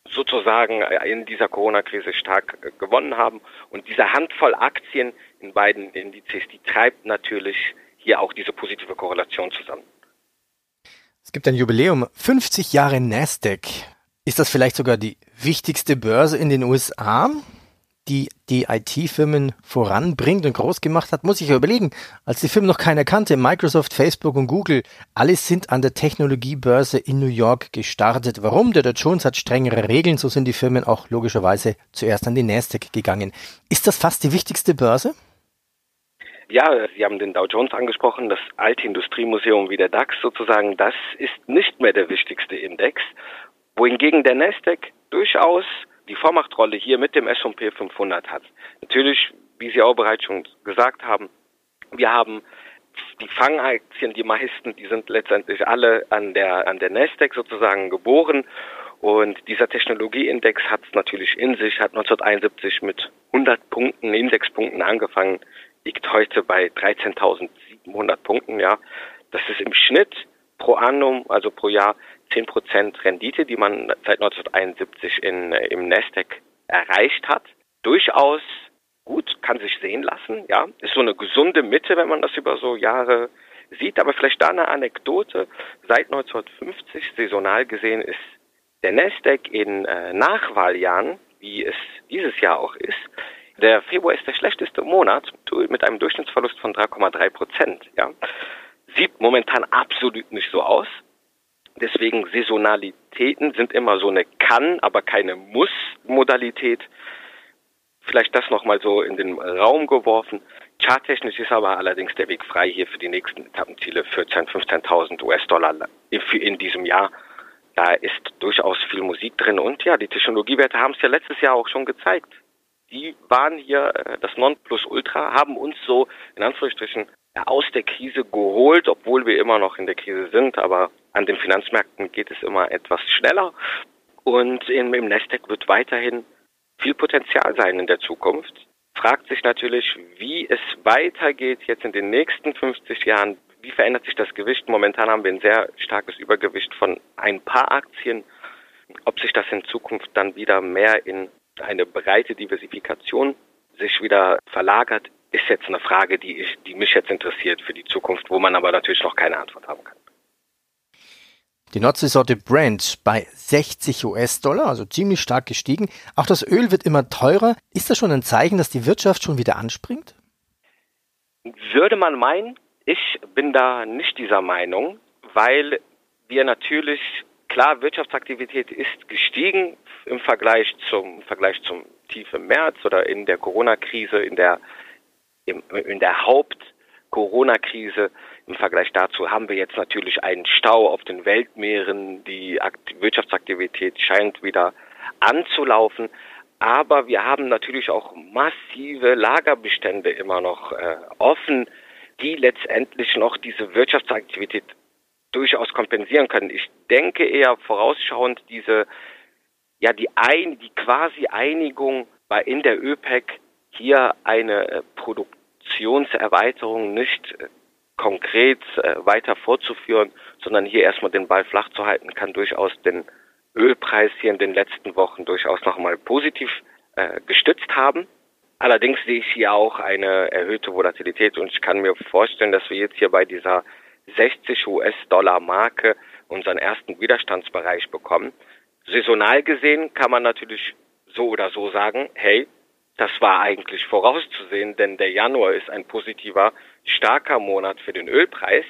sozusagen 0.10 0.82
äh, 0.82 1.10
in 1.10 1.26
dieser 1.26 1.48
Corona-Krise 1.48 2.14
stark 2.14 2.58
äh, 2.62 2.72
gewonnen 2.80 3.18
haben. 3.18 3.42
Und 3.70 3.88
diese 3.88 4.14
Handvoll 4.14 4.56
Aktien 4.56 5.14
in 5.40 5.54
beiden 5.54 5.92
Indizes, 5.92 6.44
die 6.52 6.60
treibt 6.60 7.06
natürlich 7.06 7.56
hier 7.98 8.20
auch 8.20 8.34
diese 8.34 8.54
positive 8.54 8.96
Korrelation 8.96 9.52
zusammen. 9.52 9.84
Es 11.24 11.32
gibt 11.32 11.48
ein 11.48 11.56
Jubiläum, 11.56 12.08
50 12.14 12.74
Jahre 12.74 13.02
Nasdaq. 13.02 13.68
Ist 14.24 14.40
das 14.40 14.50
vielleicht 14.50 14.76
sogar 14.76 14.98
die 14.98 15.18
wichtigste 15.36 15.96
Börse 15.96 16.38
in 16.38 16.50
den 16.50 16.64
USA? 16.64 17.30
Die 18.08 18.30
die 18.50 18.66
IT-Firmen 18.70 19.54
voranbringt 19.62 20.46
und 20.46 20.54
groß 20.54 20.82
gemacht 20.82 21.12
hat, 21.12 21.24
muss 21.24 21.42
ich 21.42 21.50
ja 21.50 21.56
überlegen, 21.56 21.92
als 22.26 22.42
die 22.42 22.48
Firmen 22.48 22.68
noch 22.68 22.78
keiner 22.78 23.04
kannte, 23.04 23.36
Microsoft, 23.36 23.94
Facebook 23.94 24.36
und 24.36 24.48
Google, 24.48 24.84
alles 25.14 25.48
sind 25.48 25.70
an 25.70 25.82
der 25.82 25.94
Technologiebörse 25.94 26.98
in 26.98 27.20
New 27.20 27.28
York 27.28 27.74
gestartet. 27.74 28.44
Warum? 28.44 28.72
Der 28.72 28.84
Dow 28.84 28.94
Jones 28.96 29.26
hat 29.26 29.36
strengere 29.36 29.90
Regeln, 29.90 30.18
so 30.18 30.30
sind 30.30 30.46
die 30.46 30.54
Firmen 30.54 30.86
auch 30.86 31.10
logischerweise 31.10 31.76
zuerst 31.92 32.28
an 32.28 32.36
die 32.36 32.44
Nasdaq 32.44 32.94
gegangen. 32.94 33.34
Ist 33.70 33.88
das 33.88 33.98
fast 33.98 34.24
die 34.24 34.32
wichtigste 34.32 34.74
Börse? 34.74 35.14
Ja, 36.50 36.88
Sie 36.96 37.04
haben 37.04 37.20
den 37.20 37.34
Dow 37.34 37.46
Jones 37.46 37.74
angesprochen, 37.74 38.30
das 38.30 38.40
alte 38.56 38.88
Industriemuseum 38.88 39.70
wie 39.70 39.76
der 39.76 39.90
DAX 39.90 40.16
sozusagen, 40.22 40.78
das 40.78 40.94
ist 41.18 41.34
nicht 41.48 41.82
mehr 41.82 41.92
der 41.92 42.08
wichtigste 42.08 42.56
Index, 42.56 43.02
wohingegen 43.76 44.24
der 44.24 44.36
Nasdaq 44.36 44.80
durchaus 45.10 45.66
die 46.08 46.16
Vormachtrolle 46.16 46.78
hier 46.78 46.98
mit 46.98 47.16
dem 47.16 47.28
S&P 47.28 47.72
500 47.72 48.28
hat. 48.28 48.44
Natürlich, 48.82 49.34
wie 49.60 49.72
Sie 49.72 49.82
auch 49.82 49.96
bereits 49.96 50.24
schon 50.24 50.48
gesagt 50.64 51.04
haben, 51.04 51.30
wir 51.92 52.12
haben 52.12 52.42
die 53.22 53.28
Fangaktien, 53.28 54.14
die 54.14 54.24
meisten, 54.24 54.76
die 54.76 54.88
sind 54.88 55.10
letztendlich 55.10 55.68
alle 55.68 56.06
an 56.10 56.34
der, 56.34 56.68
an 56.68 56.80
der 56.80 56.90
Nasdaq 56.90 57.34
sozusagen 57.34 57.90
geboren. 57.90 58.46
Und 59.00 59.38
dieser 59.48 59.68
Technologieindex 59.68 60.64
hat 60.64 60.82
es 60.88 60.94
natürlich 60.94 61.38
in 61.38 61.56
sich, 61.56 61.80
hat 61.80 61.92
1971 61.92 62.82
mit 62.82 63.12
100 63.32 63.70
Punkten, 63.70 64.14
Indexpunkten 64.14 64.82
angefangen, 64.82 65.40
liegt 65.86 66.12
heute 66.12 66.42
bei 66.44 66.68
13.700 66.68 68.16
Punkten, 68.18 68.60
ja. 68.60 68.78
Das 69.32 69.42
ist 69.50 69.62
im 69.62 69.74
Schnitt 69.74 70.16
pro 70.58 70.74
annum, 70.74 71.26
also 71.30 71.52
pro 71.52 71.70
Jahr 71.70 71.96
10% 72.32 73.04
Rendite, 73.04 73.46
die 73.46 73.58
man 73.58 73.88
seit 74.06 74.22
1971 74.22 75.24
in, 75.24 75.54
äh, 75.54 75.68
im 75.68 75.88
Nasdaq 75.88 76.42
erreicht 76.68 77.28
hat. 77.28 77.44
Durchaus 77.84 78.42
gut, 79.06 79.42
kann 79.42 79.60
sich 79.60 79.78
sehen 79.82 80.04
lassen, 80.04 80.46
ja. 80.50 80.68
Ist 80.82 80.94
so 80.94 81.00
eine 81.00 81.16
gesunde 81.16 81.64
Mitte, 81.64 81.96
wenn 81.96 82.10
man 82.10 82.22
das 82.22 82.36
über 82.36 82.58
so 82.58 82.76
Jahre 82.76 83.30
sieht. 83.80 84.00
Aber 84.00 84.14
vielleicht 84.14 84.42
da 84.42 84.50
eine 84.50 84.68
Anekdote. 84.68 85.48
Seit 85.88 86.12
1950 86.12 87.14
saisonal 87.16 87.66
gesehen 87.66 88.02
ist 88.02 88.20
der 88.84 88.92
Nasdaq 88.92 89.50
in 89.52 89.86
äh, 89.86 90.14
Nachwahljahren, 90.14 91.20
wie 91.40 91.66
es 91.66 91.76
dieses 92.10 92.40
Jahr 92.42 92.60
auch 92.60 92.76
ist, 92.76 92.98
der 93.62 93.82
Februar 93.84 94.14
ist 94.14 94.28
der 94.28 94.34
schlechteste 94.34 94.84
Monat 94.84 95.32
mit 95.70 95.84
einem 95.84 95.98
Durchschnittsverlust 95.98 96.60
von 96.60 96.74
3,3 96.74 97.30
Prozent. 97.32 97.90
Ja. 97.98 98.12
Sieht 98.96 99.20
momentan 99.20 99.64
absolut 99.66 100.32
nicht 100.32 100.52
so 100.52 100.62
aus. 100.62 100.88
Deswegen 101.80 102.26
Saisonalitäten 102.32 103.54
sind 103.54 103.72
immer 103.74 104.00
so 104.00 104.10
eine 104.10 104.26
Kann, 104.40 104.80
aber 104.82 105.02
keine 105.02 105.36
Muss-Modalität. 105.36 106.82
Vielleicht 108.02 108.34
das 108.36 108.50
nochmal 108.50 108.80
so 108.82 109.02
in 109.02 109.18
den 109.18 109.38
Raum 109.38 109.86
geworfen. 109.86 110.42
Charttechnisch 110.82 111.40
ist 111.40 111.52
aber 111.52 111.78
allerdings 111.78 112.16
der 112.16 112.30
Weg 112.30 112.44
frei 112.46 112.70
hier 112.70 112.88
für 112.88 112.98
die 112.98 113.10
nächsten 113.10 113.46
Etappenziele 113.48 114.04
14.000, 114.04 114.50
15.000 114.50 115.24
US-Dollar 115.24 115.76
in 116.10 116.58
diesem 116.58 116.86
Jahr. 116.86 117.12
Da 117.76 117.94
ist 117.94 118.34
durchaus 118.40 118.78
viel 118.90 119.04
Musik 119.04 119.38
drin 119.38 119.60
und 119.60 119.84
ja, 119.84 119.98
die 119.98 120.08
Technologiewerte 120.08 120.80
haben 120.80 120.94
es 120.94 121.02
ja 121.02 121.10
letztes 121.10 121.40
Jahr 121.42 121.54
auch 121.54 121.68
schon 121.68 121.86
gezeigt. 121.86 122.34
Die 122.90 123.16
waren 123.28 123.58
hier 123.58 123.94
äh, 123.94 124.18
das 124.20 124.36
Nonplusultra, 124.38 125.34
haben 125.34 125.58
uns 125.58 125.76
so 125.86 126.08
in 126.36 126.44
Anführungsstrichen 126.44 127.08
aus 127.46 127.66
der 127.74 127.84
Krise 127.84 128.24
geholt, 128.24 128.88
obwohl 128.88 129.26
wir 129.26 129.40
immer 129.40 129.60
noch 129.60 129.78
in 129.78 129.86
der 129.86 129.96
Krise 129.96 130.30
sind, 130.32 130.58
aber 130.58 130.92
an 131.14 131.26
den 131.26 131.38
Finanzmärkten 131.38 132.12
geht 132.12 132.32
es 132.32 132.42
immer 132.44 132.72
etwas 132.72 133.02
schneller 133.02 133.54
und 134.24 134.68
im, 134.70 134.94
im 134.94 135.08
Nasdaq 135.08 135.48
wird 135.50 135.68
weiterhin 135.68 136.26
viel 136.80 136.94
Potenzial 136.94 137.56
sein 137.58 137.80
in 137.80 137.88
der 137.88 138.00
Zukunft. 138.00 138.54
Fragt 138.96 139.28
sich 139.28 139.44
natürlich, 139.44 139.96
wie 140.18 140.48
es 140.50 140.60
weitergeht 140.84 141.64
jetzt 141.64 141.86
in 141.86 141.92
den 141.92 142.10
nächsten 142.10 142.54
50 142.54 143.06
Jahren. 143.06 143.38
Wie 143.62 143.72
verändert 143.72 144.06
sich 144.06 144.16
das 144.16 144.34
Gewicht? 144.34 144.68
Momentan 144.68 145.10
haben 145.10 145.24
wir 145.24 145.32
ein 145.32 145.40
sehr 145.40 145.70
starkes 145.78 146.18
Übergewicht 146.18 146.74
von 146.76 147.00
ein 147.16 147.42
paar 147.42 147.72
Aktien. 147.72 148.24
Ob 149.06 149.20
sich 149.20 149.34
das 149.34 149.46
in 149.52 149.64
Zukunft 149.66 150.10
dann 150.14 150.36
wieder 150.36 150.62
mehr 150.62 151.06
in 151.06 151.30
eine 151.60 151.86
breite 151.86 152.36
Diversifikation 152.36 153.36
sich 153.78 154.02
wieder 154.02 154.40
verlagert, 154.52 155.10
ist 155.32 155.48
jetzt 155.50 155.66
eine 155.68 155.80
Frage, 155.80 156.18
die, 156.18 156.42
ich, 156.42 156.58
die 156.66 156.76
mich 156.76 156.94
jetzt 156.94 157.10
interessiert 157.10 157.62
für 157.62 157.74
die 157.74 157.84
Zukunft, 157.86 158.30
wo 158.30 158.40
man 158.40 158.56
aber 158.56 158.72
natürlich 158.72 159.04
noch 159.04 159.16
keine 159.16 159.38
Antwort 159.38 159.68
haben 159.68 159.84
kann. 159.84 159.98
Die 161.74 161.82
Nordseesorte 161.82 162.38
Brent 162.38 163.00
bei 163.04 163.28
60 163.34 164.06
US-Dollar, 164.06 164.68
also 164.68 164.86
ziemlich 164.86 165.20
stark 165.20 165.46
gestiegen. 165.46 165.90
Auch 166.16 166.26
das 166.26 166.42
Öl 166.48 166.72
wird 166.72 166.86
immer 166.86 167.10
teurer. 167.10 167.58
Ist 167.74 167.90
das 167.90 167.98
schon 167.98 168.12
ein 168.12 168.22
Zeichen, 168.22 168.58
dass 168.58 168.70
die 168.70 168.86
Wirtschaft 168.86 169.24
schon 169.24 169.38
wieder 169.38 169.58
anspringt? 169.58 170.16
Würde 171.74 171.98
man 171.98 172.18
meinen, 172.18 172.58
ich 172.86 173.20
bin 173.36 173.52
da 173.52 173.86
nicht 173.86 174.18
dieser 174.18 174.42
Meinung, 174.42 175.00
weil 175.34 175.82
wir 176.30 176.46
natürlich, 176.46 177.02
klar, 177.50 177.82
Wirtschaftsaktivität 177.82 178.72
ist 178.72 179.10
gestiegen 179.10 179.76
im 180.06 180.20
Vergleich 180.22 180.74
zum, 180.90 181.16
im 181.16 181.22
Vergleich 181.24 181.62
zum 181.64 181.86
Tief 182.08 182.32
im 182.34 182.48
März 182.48 182.78
oder 182.86 183.10
in 183.10 183.26
der 183.26 183.38
Corona-Krise, 183.38 184.20
in 184.20 184.38
der, 184.38 184.60
in 185.48 186.00
der 186.00 186.26
Haupt- 186.26 186.74
Corona-Krise. 187.10 188.12
Im 188.48 188.56
Vergleich 188.56 188.92
dazu 188.94 189.30
haben 189.32 189.50
wir 189.50 189.56
jetzt 189.56 189.78
natürlich 189.78 190.24
einen 190.24 190.46
Stau 190.46 190.90
auf 190.90 191.04
den 191.04 191.26
Weltmeeren. 191.26 192.24
Die 192.26 192.60
Wirtschaftsaktivität 193.00 194.00
scheint 194.00 194.44
wieder 194.44 194.74
anzulaufen. 195.20 196.10
Aber 196.60 197.08
wir 197.08 197.24
haben 197.24 197.50
natürlich 197.50 197.90
auch 197.90 198.16
massive 198.16 199.14
Lagerbestände 199.14 200.10
immer 200.10 200.42
noch 200.42 200.72
äh, 200.72 200.98
offen, 201.20 201.70
die 202.20 202.36
letztendlich 202.36 203.16
noch 203.16 203.38
diese 203.38 203.76
Wirtschaftsaktivität 203.76 204.64
durchaus 205.32 205.72
kompensieren 205.74 206.28
können. 206.28 206.50
Ich 206.50 206.68
denke 206.90 207.26
eher 207.26 207.58
vorausschauend 207.58 208.42
diese, 208.50 208.88
ja, 209.80 209.94
die 209.94 210.10
ein, 210.16 210.58
die 210.58 210.70
quasi 210.70 211.28
Einigung 211.28 212.08
bei 212.28 212.42
in 212.42 212.64
der 212.64 212.84
ÖPEC 212.84 213.40
hier 213.70 214.16
eine 214.24 214.68
äh, 214.70 214.82
Produktionserweiterung 215.68 216.94
nicht 216.94 217.36
äh, 217.40 217.48
konkret 217.98 218.60
äh, 218.78 218.96
weiter 219.06 219.36
fortzuführen, 219.36 220.12
sondern 220.44 220.66
hier 220.66 220.84
erstmal 220.84 221.12
den 221.12 221.28
Ball 221.28 221.44
flach 221.46 221.70
zu 221.70 221.86
halten, 221.86 222.14
kann 222.14 222.34
durchaus 222.34 222.72
den 222.84 223.06
Ölpreis 223.56 224.12
hier 224.22 224.32
in 224.32 224.38
den 224.38 224.54
letzten 224.54 224.96
Wochen 224.96 225.26
durchaus 225.26 225.64
nochmal 225.66 225.98
positiv 225.98 226.50
äh, 226.96 227.20
gestützt 227.26 227.76
haben. 227.76 228.08
Allerdings 228.60 229.00
sehe 229.06 229.20
ich 229.20 229.34
hier 229.34 229.54
auch 229.54 229.80
eine 229.80 230.32
erhöhte 230.32 230.74
Volatilität 230.74 231.38
und 231.38 231.52
ich 231.52 231.62
kann 231.62 231.80
mir 231.80 231.96
vorstellen, 232.10 232.52
dass 232.52 232.68
wir 232.70 232.78
jetzt 232.78 232.98
hier 232.98 233.10
bei 233.10 233.26
dieser 233.26 233.64
60 234.16 234.68
US-Dollar 234.68 235.40
Marke 235.40 235.96
unseren 236.28 236.58
ersten 236.58 237.00
Widerstandsbereich 237.00 237.90
bekommen. 237.90 238.32
Saisonal 238.86 239.44
gesehen 239.44 239.94
kann 239.94 240.12
man 240.12 240.24
natürlich 240.24 240.76
so 241.08 241.30
oder 241.30 241.50
so 241.50 241.70
sagen, 241.72 242.10
hey, 242.14 242.48
das 242.98 243.12
war 243.20 243.42
eigentlich 243.42 243.86
vorauszusehen, 243.86 244.76
denn 244.76 244.98
der 244.98 245.12
Januar 245.12 245.54
ist 245.54 245.70
ein 245.70 245.86
positiver, 245.86 246.54
starker 246.84 247.40
Monat 247.40 247.80
für 247.82 247.94
den 247.94 248.08
Ölpreis 248.08 248.66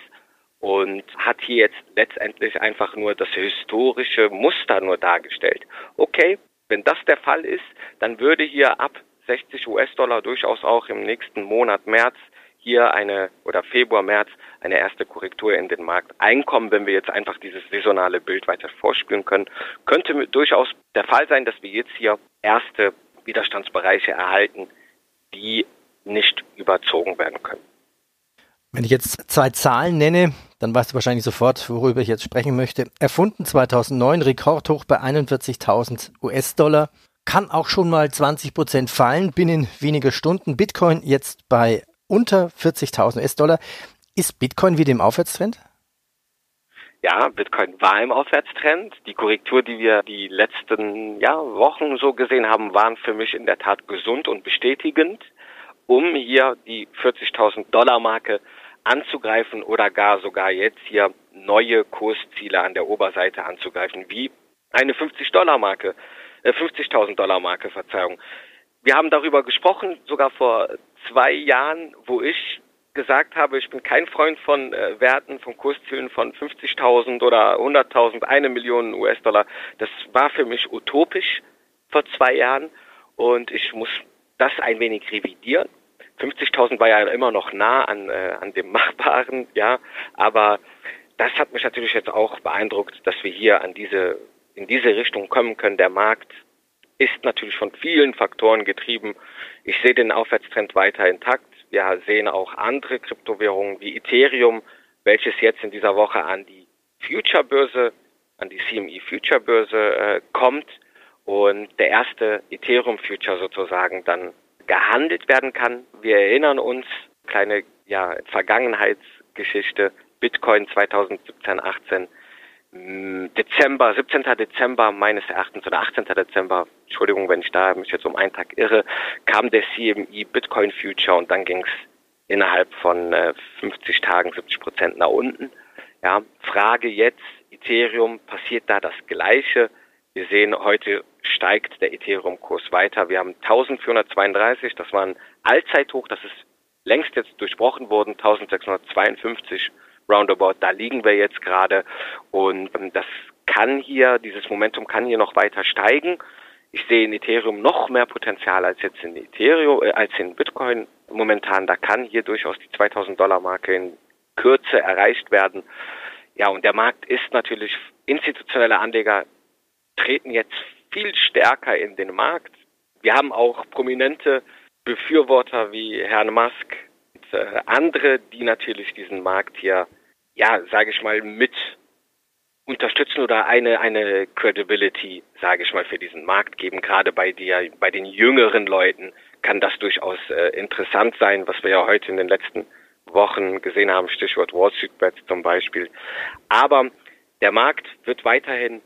und 0.60 1.04
hat 1.18 1.42
hier 1.42 1.68
jetzt 1.68 1.84
letztendlich 1.96 2.60
einfach 2.62 2.96
nur 2.96 3.16
das 3.16 3.30
historische 3.30 4.30
Muster 4.30 4.82
nur 4.82 4.98
dargestellt. 4.98 5.64
Okay, 5.96 6.40
wenn 6.70 6.84
das 6.84 6.98
der 7.08 7.18
Fall 7.18 7.46
ist, 7.46 7.64
dann 8.00 8.20
würde 8.20 8.44
hier 8.44 8.80
ab 8.80 9.00
60 9.28 9.68
US-Dollar 9.68 10.22
durchaus 10.22 10.64
auch 10.64 10.90
im 10.90 11.04
nächsten 11.04 11.44
Monat 11.44 11.86
März 11.86 12.16
hier 12.58 12.94
eine 12.94 13.30
oder 13.46 13.64
Februar, 13.64 14.02
März 14.02 14.30
eine 14.62 14.78
erste 14.78 15.06
Korrektur 15.06 15.54
in 15.54 15.70
den 15.70 15.84
Markt 15.84 16.12
einkommen, 16.20 16.72
wenn 16.72 16.86
wir 16.86 16.94
jetzt 16.94 17.10
einfach 17.10 17.38
dieses 17.38 17.62
saisonale 17.70 18.20
Bild 18.20 18.48
weiter 18.48 18.68
vorspüren 18.82 19.24
können. 19.24 19.46
Könnte 19.86 20.28
durchaus 20.28 20.68
der 20.96 21.06
Fall 21.06 21.28
sein, 21.30 21.46
dass 21.46 21.56
wir 21.62 21.70
jetzt 21.70 21.92
hier 21.98 22.20
erste 22.42 22.94
Widerstandsbereiche 23.28 24.12
erhalten, 24.12 24.68
die 25.34 25.66
nicht 26.06 26.44
überzogen 26.56 27.18
werden 27.20 27.42
können. 27.44 27.62
Wenn 28.72 28.84
ich 28.84 28.92
jetzt 28.92 29.30
zwei 29.30 29.50
Zahlen 29.50 29.98
nenne, 29.98 30.34
dann 30.60 30.74
weißt 30.74 30.92
du 30.92 30.96
wahrscheinlich 30.96 31.24
sofort, 31.24 31.70
worüber 31.70 32.02
ich 32.02 32.08
jetzt 32.08 32.24
sprechen 32.24 32.56
möchte. 32.56 32.86
Erfunden 33.00 33.46
2009, 33.46 34.22
Rekordhoch 34.22 34.86
bei 34.86 35.00
41.000 35.00 36.12
US-Dollar. 36.22 36.90
Kann 37.26 37.52
auch 37.52 37.68
schon 37.68 37.90
mal 37.90 38.10
20 38.10 38.54
Prozent 38.54 38.90
fallen 38.90 39.32
binnen 39.32 39.68
weniger 39.80 40.12
Stunden. 40.12 40.58
Bitcoin 40.58 41.02
jetzt 41.04 41.48
bei 41.50 41.84
unter 42.08 42.48
40.000 42.48 43.18
US-Dollar. 43.18 43.60
Ist 44.16 44.40
Bitcoin 44.40 44.78
wieder 44.78 44.92
im 44.92 45.02
Aufwärtstrend? 45.02 45.60
Ja, 47.04 47.30
Bitcoin 47.30 47.80
war 47.80 48.02
im 48.02 48.12
Aufwärtstrend. 48.12 48.96
Die 49.06 49.14
Korrektur, 49.14 49.62
die 49.62 49.78
wir 49.78 50.02
die 50.02 50.28
letzten 50.30 51.20
ja, 51.20 51.38
Wochen 51.38 51.98
so 51.98 52.14
gesehen 52.14 52.50
haben, 52.50 52.74
waren 52.74 52.98
für 52.98 53.14
mich 53.14 53.36
in 53.36 53.46
der 53.46 53.60
Tat 53.60 53.88
gesund 53.88 54.28
und 54.28 54.44
bestätigend, 54.44 55.24
um 55.86 56.16
hier 56.16 56.58
die 56.66 56.88
40.000 57.04 57.70
Dollar 57.70 58.00
Marke 58.00 58.42
anzugreifen 58.84 59.62
oder 59.62 59.92
gar 59.92 60.20
sogar 60.22 60.50
jetzt 60.50 60.80
hier 60.86 61.14
neue 61.34 61.84
Kursziele 61.84 62.60
an 62.62 62.74
der 62.74 62.88
Oberseite 62.88 63.46
anzugreifen, 63.46 64.06
wie 64.10 64.32
eine 64.72 64.96
50 64.96 65.32
Dollar 65.32 65.60
Marke, 65.60 65.94
äh, 66.44 66.52
50.000 66.52 67.16
Dollar 67.16 67.40
Marke, 67.40 67.70
Verzeihung. 67.70 68.20
Wir 68.82 68.96
haben 68.96 69.12
darüber 69.12 69.44
gesprochen, 69.44 70.00
sogar 70.06 70.32
vor 70.32 70.70
zwei 71.10 71.32
Jahren, 71.32 71.96
wo 72.06 72.22
ich 72.22 72.60
gesagt 72.98 73.36
habe, 73.36 73.60
ich 73.60 73.70
bin 73.70 73.84
kein 73.84 74.08
Freund 74.08 74.40
von 74.40 74.74
äh, 74.74 75.00
Werten, 75.00 75.40
von 75.40 75.56
Kurszielen 75.56 76.10
von 76.10 76.34
50.000 76.34 77.22
oder 77.22 77.60
100.000, 77.60 78.24
eine 78.24 78.50
Million 78.50 78.96
US-Dollar. 78.96 79.46
Das 79.78 79.90
war 80.14 80.32
für 80.32 80.46
mich 80.46 80.74
utopisch 80.74 81.44
vor 81.90 82.04
zwei 82.18 82.34
Jahren 82.34 82.72
und 83.16 83.52
ich 83.52 83.72
muss 83.74 83.90
das 84.40 84.52
ein 84.60 84.80
wenig 84.80 85.12
revidieren. 85.12 85.70
50.000 86.20 86.80
war 86.80 86.90
ja 86.90 87.00
immer 87.08 87.32
noch 87.32 87.54
nah 87.54 87.86
an, 87.86 88.10
äh, 88.10 88.36
an 88.42 88.52
dem 88.54 88.72
Machbaren, 88.72 89.48
ja, 89.54 89.78
aber 90.16 90.60
das 91.18 91.32
hat 91.34 91.54
mich 91.54 91.64
natürlich 91.64 91.94
jetzt 91.94 92.10
auch 92.10 92.40
beeindruckt, 92.40 93.06
dass 93.06 93.16
wir 93.22 93.32
hier 93.32 93.62
an 93.62 93.76
diese, 93.76 94.18
in 94.56 94.66
diese 94.66 94.96
Richtung 94.96 95.30
kommen 95.30 95.56
können. 95.56 95.78
Der 95.78 95.90
Markt 95.90 96.34
ist 96.98 97.24
natürlich 97.24 97.56
von 97.56 97.72
vielen 97.74 98.16
Faktoren 98.16 98.66
getrieben. 98.66 99.16
Ich 99.64 99.76
sehe 99.84 99.94
den 99.94 100.12
Aufwärtstrend 100.12 100.74
weiter 100.74 101.08
intakt. 101.08 101.46
Wir 101.70 102.02
sehen 102.06 102.28
auch 102.28 102.54
andere 102.54 103.00
Kryptowährungen 103.00 103.80
wie 103.80 103.98
Ethereum, 103.98 104.62
welches 105.04 105.34
jetzt 105.42 105.64
in 105.64 105.72
dieser 105.72 105.96
Woche 105.96 106.24
an 106.24 106.46
die 106.46 106.68
Future-Börse, 107.00 107.94
an 108.38 108.50
die 108.50 108.58
CME 108.70 109.00
Future-Börse 109.02 109.96
äh, 109.96 110.22
kommt 110.34 110.68
und 111.26 111.68
der 111.80 111.90
erste 111.90 112.44
Ethereum-Future 112.50 113.40
sozusagen 113.40 114.04
dann 114.06 114.34
gehandelt 114.66 115.28
werden 115.28 115.54
kann. 115.54 115.86
Wir 116.02 116.18
erinnern 116.18 116.60
uns, 116.60 116.86
kleine 117.26 117.64
ja, 117.86 118.16
Vergangenheitsgeschichte, 118.32 119.92
Bitcoin 120.20 120.68
2017, 120.70 121.60
18 121.60 122.08
Dezember, 122.72 123.94
17. 123.94 124.24
Dezember 124.38 124.92
meines 124.92 125.24
Erachtens 125.30 125.66
oder 125.66 125.80
18. 125.80 126.06
Dezember, 126.06 126.68
Entschuldigung, 126.86 127.30
wenn 127.30 127.42
ich 127.42 127.52
da 127.52 127.74
mich 127.74 127.92
jetzt 127.92 128.06
um 128.06 128.16
einen 128.16 128.34
Tag 128.34 128.58
irre, 128.58 128.84
kam 129.26 129.50
der 129.50 129.64
CME 129.76 130.26
Bitcoin 130.26 130.72
Future 130.72 131.18
und 131.18 131.32
dann 131.32 131.46
ging 131.46 131.64
es 131.64 131.72
innerhalb 132.28 132.74
von 132.76 133.14
äh, 133.14 133.34
50 133.62 134.02
Tagen 134.02 134.34
70 134.34 134.60
Prozent 134.60 134.98
nach 134.98 135.08
unten. 135.08 135.50
Ja, 136.04 136.22
Frage 136.42 136.90
jetzt, 136.90 137.22
Ethereum, 137.52 138.20
passiert 138.20 138.66
da 138.68 138.80
das 138.80 138.94
Gleiche? 139.08 139.70
Wir 140.14 140.26
sehen, 140.28 140.54
heute 140.58 141.04
steigt 141.22 141.82
der 141.82 141.94
Ethereum-Kurs 141.94 142.72
weiter. 142.72 143.08
Wir 143.08 143.20
haben 143.20 143.36
1432, 143.42 144.76
das 144.76 144.92
war 144.92 145.04
ein 145.06 145.16
Allzeithoch, 145.44 146.08
das 146.08 146.20
ist 146.24 146.46
längst 146.84 147.16
jetzt 147.16 147.34
durchbrochen 147.38 147.90
worden, 147.90 148.12
1652 148.12 149.72
roundabout, 150.10 150.56
da 150.60 150.72
liegen 150.72 151.04
wir 151.04 151.16
jetzt 151.16 151.42
gerade 151.42 151.84
und 152.32 152.70
ähm, 152.76 152.92
das 152.94 153.06
kann 153.46 153.80
hier, 153.80 154.20
dieses 154.20 154.50
Momentum 154.50 154.88
kann 154.88 155.06
hier 155.06 155.18
noch 155.18 155.36
weiter 155.36 155.64
steigen. 155.64 156.18
Ich 156.72 156.86
sehe 156.88 157.06
in 157.06 157.14
Ethereum 157.14 157.62
noch 157.62 157.90
mehr 157.90 158.06
Potenzial 158.06 158.66
als 158.66 158.82
jetzt 158.82 159.04
in 159.04 159.16
Ethereum, 159.16 159.82
äh, 159.84 159.92
als 159.92 160.12
in 160.18 160.36
Bitcoin 160.36 160.88
momentan. 161.10 161.66
Da 161.66 161.76
kann 161.76 162.04
hier 162.04 162.24
durchaus 162.24 162.58
die 162.60 162.70
2000 162.72 163.20
Dollar 163.20 163.40
Marke 163.40 163.74
in 163.74 163.98
Kürze 164.36 164.80
erreicht 164.80 165.32
werden. 165.32 165.64
Ja, 166.36 166.50
und 166.50 166.64
der 166.64 166.74
Markt 166.74 167.06
ist 167.06 167.34
natürlich, 167.34 167.76
institutionelle 168.06 168.78
Anleger 168.78 169.26
treten 169.96 170.30
jetzt 170.30 170.54
viel 170.92 171.14
stärker 171.16 171.76
in 171.76 171.96
den 171.96 172.14
Markt. 172.14 172.54
Wir 173.02 173.14
haben 173.14 173.34
auch 173.34 173.66
prominente 173.72 174.44
Befürworter 174.84 175.72
wie 175.72 176.02
Herrn 176.02 176.34
Musk 176.34 176.78
und 177.16 177.34
äh, 177.34 177.62
andere, 177.66 178.20
die 178.20 178.44
natürlich 178.44 178.94
diesen 178.94 179.22
Markt 179.24 179.58
hier 179.58 179.88
ja, 180.38 180.62
sage 180.72 180.92
ich 180.92 181.02
mal, 181.02 181.22
mit 181.22 181.54
unterstützen 182.66 183.22
oder 183.22 183.48
eine 183.48 183.80
eine 183.80 184.28
Credibility, 184.28 185.24
sage 185.42 185.64
ich 185.64 185.74
mal, 185.74 185.86
für 185.86 185.98
diesen 185.98 186.26
Markt 186.26 186.58
geben. 186.58 186.82
Gerade 186.82 187.12
bei 187.12 187.32
der 187.32 187.70
bei 187.80 187.90
den 187.90 188.06
jüngeren 188.06 188.68
Leuten 188.68 189.14
kann 189.42 189.60
das 189.60 189.78
durchaus 189.80 190.20
äh, 190.30 190.50
interessant 190.50 191.16
sein, 191.20 191.48
was 191.48 191.62
wir 191.64 191.72
ja 191.72 191.88
heute 191.88 192.12
in 192.12 192.18
den 192.18 192.28
letzten 192.28 192.68
Wochen 193.08 193.62
gesehen 193.62 193.90
haben, 193.90 194.10
Stichwort 194.10 194.54
Wall 194.54 194.72
Street 194.74 194.98
Bets 195.00 195.18
zum 195.28 195.42
Beispiel. 195.42 195.90
Aber 196.50 196.92
der 197.42 197.52
Markt 197.52 197.88
wird 198.04 198.24
weiterhin 198.26 198.82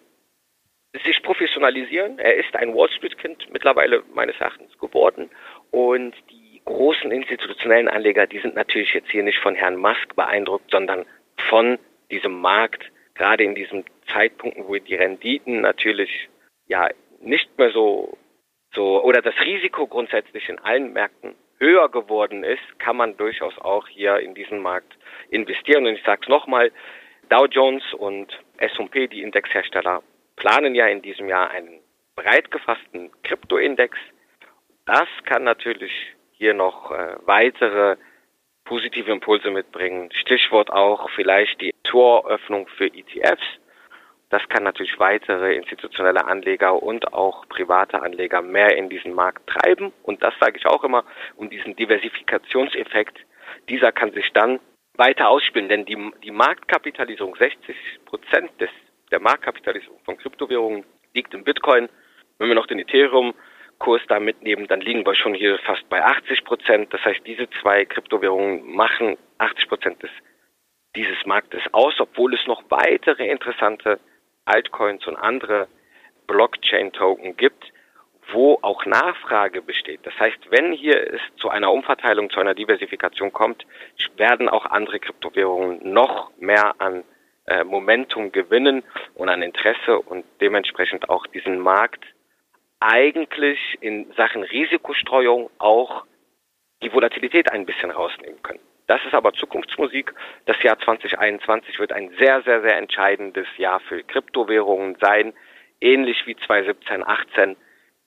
sich 1.04 1.22
professionalisieren. 1.24 2.20
Er 2.20 2.36
ist 2.36 2.56
ein 2.56 2.74
Wall 2.76 2.90
Street 2.92 3.18
Kind 3.18 3.52
mittlerweile 3.52 4.04
meines 4.14 4.40
Erachtens 4.40 4.78
geworden 4.78 5.30
und 5.72 6.14
die 6.30 6.62
großen 6.64 7.12
institutionellen 7.12 7.88
Anleger, 7.88 8.28
die 8.28 8.40
sind 8.40 8.56
natürlich 8.56 8.94
jetzt 8.94 9.10
hier 9.10 9.24
nicht 9.24 9.40
von 9.40 9.56
Herrn 9.56 9.78
Musk 9.78 10.16
beeindruckt, 10.16 10.70
sondern 10.70 11.06
von 11.50 11.80
diesem 12.10 12.40
Markt, 12.40 12.84
gerade 13.16 13.44
in 13.44 13.56
diesen 13.56 13.86
Zeitpunkten, 14.12 14.68
wo 14.68 14.76
die 14.76 14.96
Renditen 14.96 15.62
natürlich 15.62 16.30
ja 16.68 16.90
nicht 17.20 17.58
mehr 17.58 17.72
so 17.72 18.18
so 18.74 19.04
oder 19.04 19.22
das 19.22 19.36
Risiko 19.42 19.88
grundsätzlich 19.88 20.48
in 20.50 20.60
allen 20.60 20.94
Märkten 20.94 21.36
höher 21.60 21.90
geworden 21.90 22.44
ist, 22.44 22.80
kann 22.80 22.98
man 22.98 23.18
durchaus 23.18 23.58
auch 23.60 23.88
hier 23.88 24.20
in 24.20 24.34
diesen 24.34 24.60
Markt 24.60 24.98
investieren. 25.30 25.86
Und 25.86 25.96
ich 25.96 26.04
sage 26.04 26.22
es 26.24 26.30
nochmal, 26.30 26.72
Dow 27.30 27.46
Jones 27.46 27.84
und 27.94 28.28
S&P, 28.58 29.08
die 29.08 29.22
Indexhersteller, 29.22 30.02
planen 30.38 30.74
ja 30.74 30.88
in 30.88 31.02
diesem 31.02 31.30
Jahr 31.30 31.52
einen 31.52 31.80
breit 32.16 32.50
gefassten 32.50 33.12
Kryptoindex. 33.24 33.98
Das 34.86 35.08
kann 35.26 35.44
natürlich 35.44 35.92
hier 36.32 36.54
noch 36.54 36.92
äh, 36.92 37.16
weitere 37.26 37.98
positive 38.72 39.12
Impulse 39.12 39.52
mitbringen. 39.52 40.10
Stichwort 40.14 40.72
auch 40.72 41.10
vielleicht 41.10 41.60
die 41.60 41.74
Toröffnung 41.84 42.70
für 42.78 42.86
ETFs. 42.86 43.44
Das 44.30 44.48
kann 44.48 44.64
natürlich 44.64 44.98
weitere 44.98 45.56
institutionelle 45.56 46.24
Anleger 46.26 46.82
und 46.82 47.12
auch 47.12 47.46
private 47.50 48.02
Anleger 48.02 48.42
mehr 48.42 48.78
in 48.78 48.88
diesen 48.88 49.14
Markt 49.14 49.46
treiben. 49.46 49.92
Und 50.04 50.24
das 50.24 50.34
sage 50.40 50.58
ich 50.58 50.66
auch 50.68 50.86
immer, 50.86 51.04
um 51.36 51.50
diesen 51.50 51.76
Diversifikationseffekt, 51.76 53.20
dieser 53.68 53.92
kann 53.92 54.14
sich 54.14 54.32
dann 54.32 54.62
weiter 54.96 55.28
ausspielen, 55.28 55.68
denn 55.68 55.84
die, 55.84 55.98
die 56.24 56.32
Marktkapitalisierung, 56.32 57.36
60 57.36 57.76
Prozent 58.06 58.52
des, 58.62 58.70
der 59.12 59.20
Marktkapitalisierung 59.20 60.00
von 60.06 60.18
Kryptowährungen 60.18 60.86
liegt 61.14 61.34
im 61.34 61.44
Bitcoin. 61.44 61.90
Wenn 62.38 62.48
wir 62.48 62.56
noch 62.56 62.68
den 62.68 62.80
Ethereum-Kurs 63.82 64.02
da 64.08 64.20
mitnehmen, 64.20 64.68
dann 64.68 64.82
liegen 64.82 65.06
wir 65.06 65.16
schon 65.16 65.34
hier 65.34 65.58
fast 65.60 65.88
bei 65.90 66.04
80 66.04 66.44
Prozent. 66.44 66.94
Das 66.94 67.04
heißt, 67.04 67.22
diese 67.26 67.50
zwei 67.62 67.86
Kryptowährungen 67.86 68.72
machen 68.72 69.18
80 69.40 69.68
Prozent 69.68 70.04
des, 70.04 70.12
dieses 70.96 71.26
Marktes 71.26 71.62
aus, 71.72 72.00
obwohl 72.00 72.34
es 72.34 72.46
noch 72.48 72.64
weitere 72.70 73.28
interessante 73.30 74.00
Altcoins 74.46 75.06
und 75.08 75.16
andere 75.16 75.68
Blockchain-Token 76.28 77.38
gibt, 77.38 77.72
wo 78.32 78.60
auch 78.62 78.86
Nachfrage 78.86 79.62
besteht. 79.62 80.02
Das 80.04 80.18
heißt, 80.20 80.52
wenn 80.52 80.72
hier 80.74 81.14
es 81.14 81.22
zu 81.38 81.50
einer 81.50 81.72
Umverteilung, 81.72 82.30
zu 82.30 82.40
einer 82.40 82.54
Diversifikation 82.54 83.34
kommt, 83.34 83.66
werden 84.16 84.48
auch 84.48 84.66
andere 84.66 85.00
Kryptowährungen 85.00 85.92
noch 85.92 86.32
mehr 86.38 86.76
an 86.80 87.04
äh, 87.48 87.64
Momentum 87.64 88.32
gewinnen 88.32 88.84
und 89.16 89.30
an 89.30 89.42
Interesse 89.42 90.00
und 90.00 90.24
dementsprechend 90.40 91.10
auch 91.10 91.26
diesen 91.28 91.60
Markt 91.60 92.06
eigentlich 92.82 93.78
in 93.80 94.12
Sachen 94.18 94.44
Risikostreuung 94.44 95.50
auch 95.60 96.06
die 96.84 96.92
Volatilität 96.92 97.52
ein 97.52 97.66
bisschen 97.66 97.92
rausnehmen 97.92 98.42
können. 98.42 98.60
Das 98.88 99.00
ist 99.06 99.14
aber 99.14 99.34
Zukunftsmusik. 99.34 100.14
Das 100.46 100.62
Jahr 100.64 100.78
2021 100.80 101.80
wird 101.80 101.94
ein 101.94 102.12
sehr, 102.20 102.42
sehr, 102.42 102.62
sehr 102.62 102.78
entscheidendes 102.78 103.48
Jahr 103.58 103.80
für 103.80 104.04
Kryptowährungen 104.04 104.98
sein, 105.00 105.34
ähnlich 105.80 106.26
wie 106.26 106.36
2017, 106.36 107.08
18, 107.08 107.56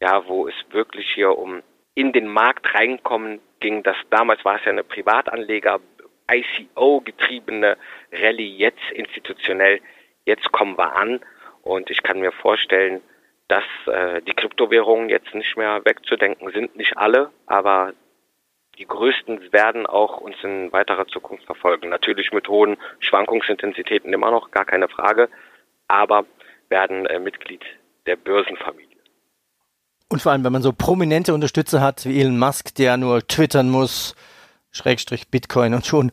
ja, 0.01 0.27
wo 0.27 0.49
es 0.49 0.55
wirklich 0.71 1.09
hier 1.15 1.39
um 1.39 1.63
in 1.95 2.13
den 2.13 2.27
Markt 2.27 2.75
reinkommen 2.75 3.41
ging. 3.61 3.83
Das 3.85 3.97
damals 4.11 4.45
war 4.45 4.57
es 4.57 4.65
ja 4.65 4.73
eine 4.73 4.85
Privatanleger 4.85 5.81
ICO 6.31 7.01
getriebene 7.01 7.77
Rallye, 8.13 8.57
jetzt 8.57 8.91
institutionell. 8.93 9.81
Jetzt 10.25 10.51
kommen 10.53 10.77
wir 10.77 10.97
an 10.97 11.21
und 11.63 11.91
ich 11.91 12.03
kann 12.03 12.21
mir 12.21 12.33
vorstellen, 12.33 13.01
dass 13.49 13.65
äh, 13.87 14.23
die 14.23 14.33
Kryptowährungen 14.33 15.09
jetzt 15.09 15.35
nicht 15.35 15.57
mehr 15.57 15.85
wegzudenken 15.85 16.51
sind, 16.53 16.77
nicht 16.77 16.97
alle, 16.97 17.31
aber 17.47 17.93
die 18.79 18.87
größten 18.87 19.53
werden 19.53 19.87
auch 19.87 20.19
uns 20.19 20.37
in 20.43 20.73
weiterer 20.73 21.07
Zukunft 21.07 21.45
verfolgen. 21.45 21.91
Natürlich 21.91 22.33
mit 22.33 22.49
hohen 22.49 22.77
Schwankungsintensitäten 22.99 24.13
immer 24.13 24.31
noch, 24.31 24.51
gar 24.51 24.65
keine 24.65 24.89
Frage, 24.89 25.29
aber 25.89 26.25
werden 26.69 27.07
äh, 27.07 27.19
Mitglied 27.19 27.63
der 28.07 28.17
Börsenfamilie. 28.17 28.89
Und 30.09 30.23
vor 30.23 30.33
allem, 30.33 30.45
wenn 30.45 30.53
man 30.53 30.63
so 30.63 30.73
prominente 30.73 31.35
Unterstützer 31.35 31.81
hat 31.81 32.05
wie 32.05 32.21
Elon 32.21 32.39
Musk, 32.39 32.75
der 32.75 32.97
nur 32.97 33.27
twittern 33.27 33.71
muss, 33.71 34.15
Schrägstrich 34.71 35.29
Bitcoin 35.31 35.75
und 35.75 35.87
schon 35.87 36.13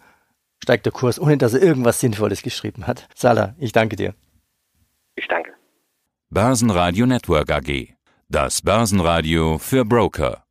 steigt 0.64 0.86
der 0.86 0.94
Kurs, 0.94 1.20
ohne 1.20 1.38
dass 1.38 1.54
er 1.54 1.62
irgendwas 1.62 2.00
Sinnvolles 2.00 2.44
geschrieben 2.44 2.88
hat. 2.88 3.08
Salah, 3.16 3.56
ich 3.60 3.72
danke 3.72 3.96
dir. 3.96 4.14
Ich 5.16 5.28
danke. 5.28 5.54
Börsenradio 6.34 7.06
Network 7.06 7.52
AG. 7.52 7.90
Das 8.30 8.62
Börsenradio 8.62 9.58
für 9.58 9.84
Broker. 9.84 10.46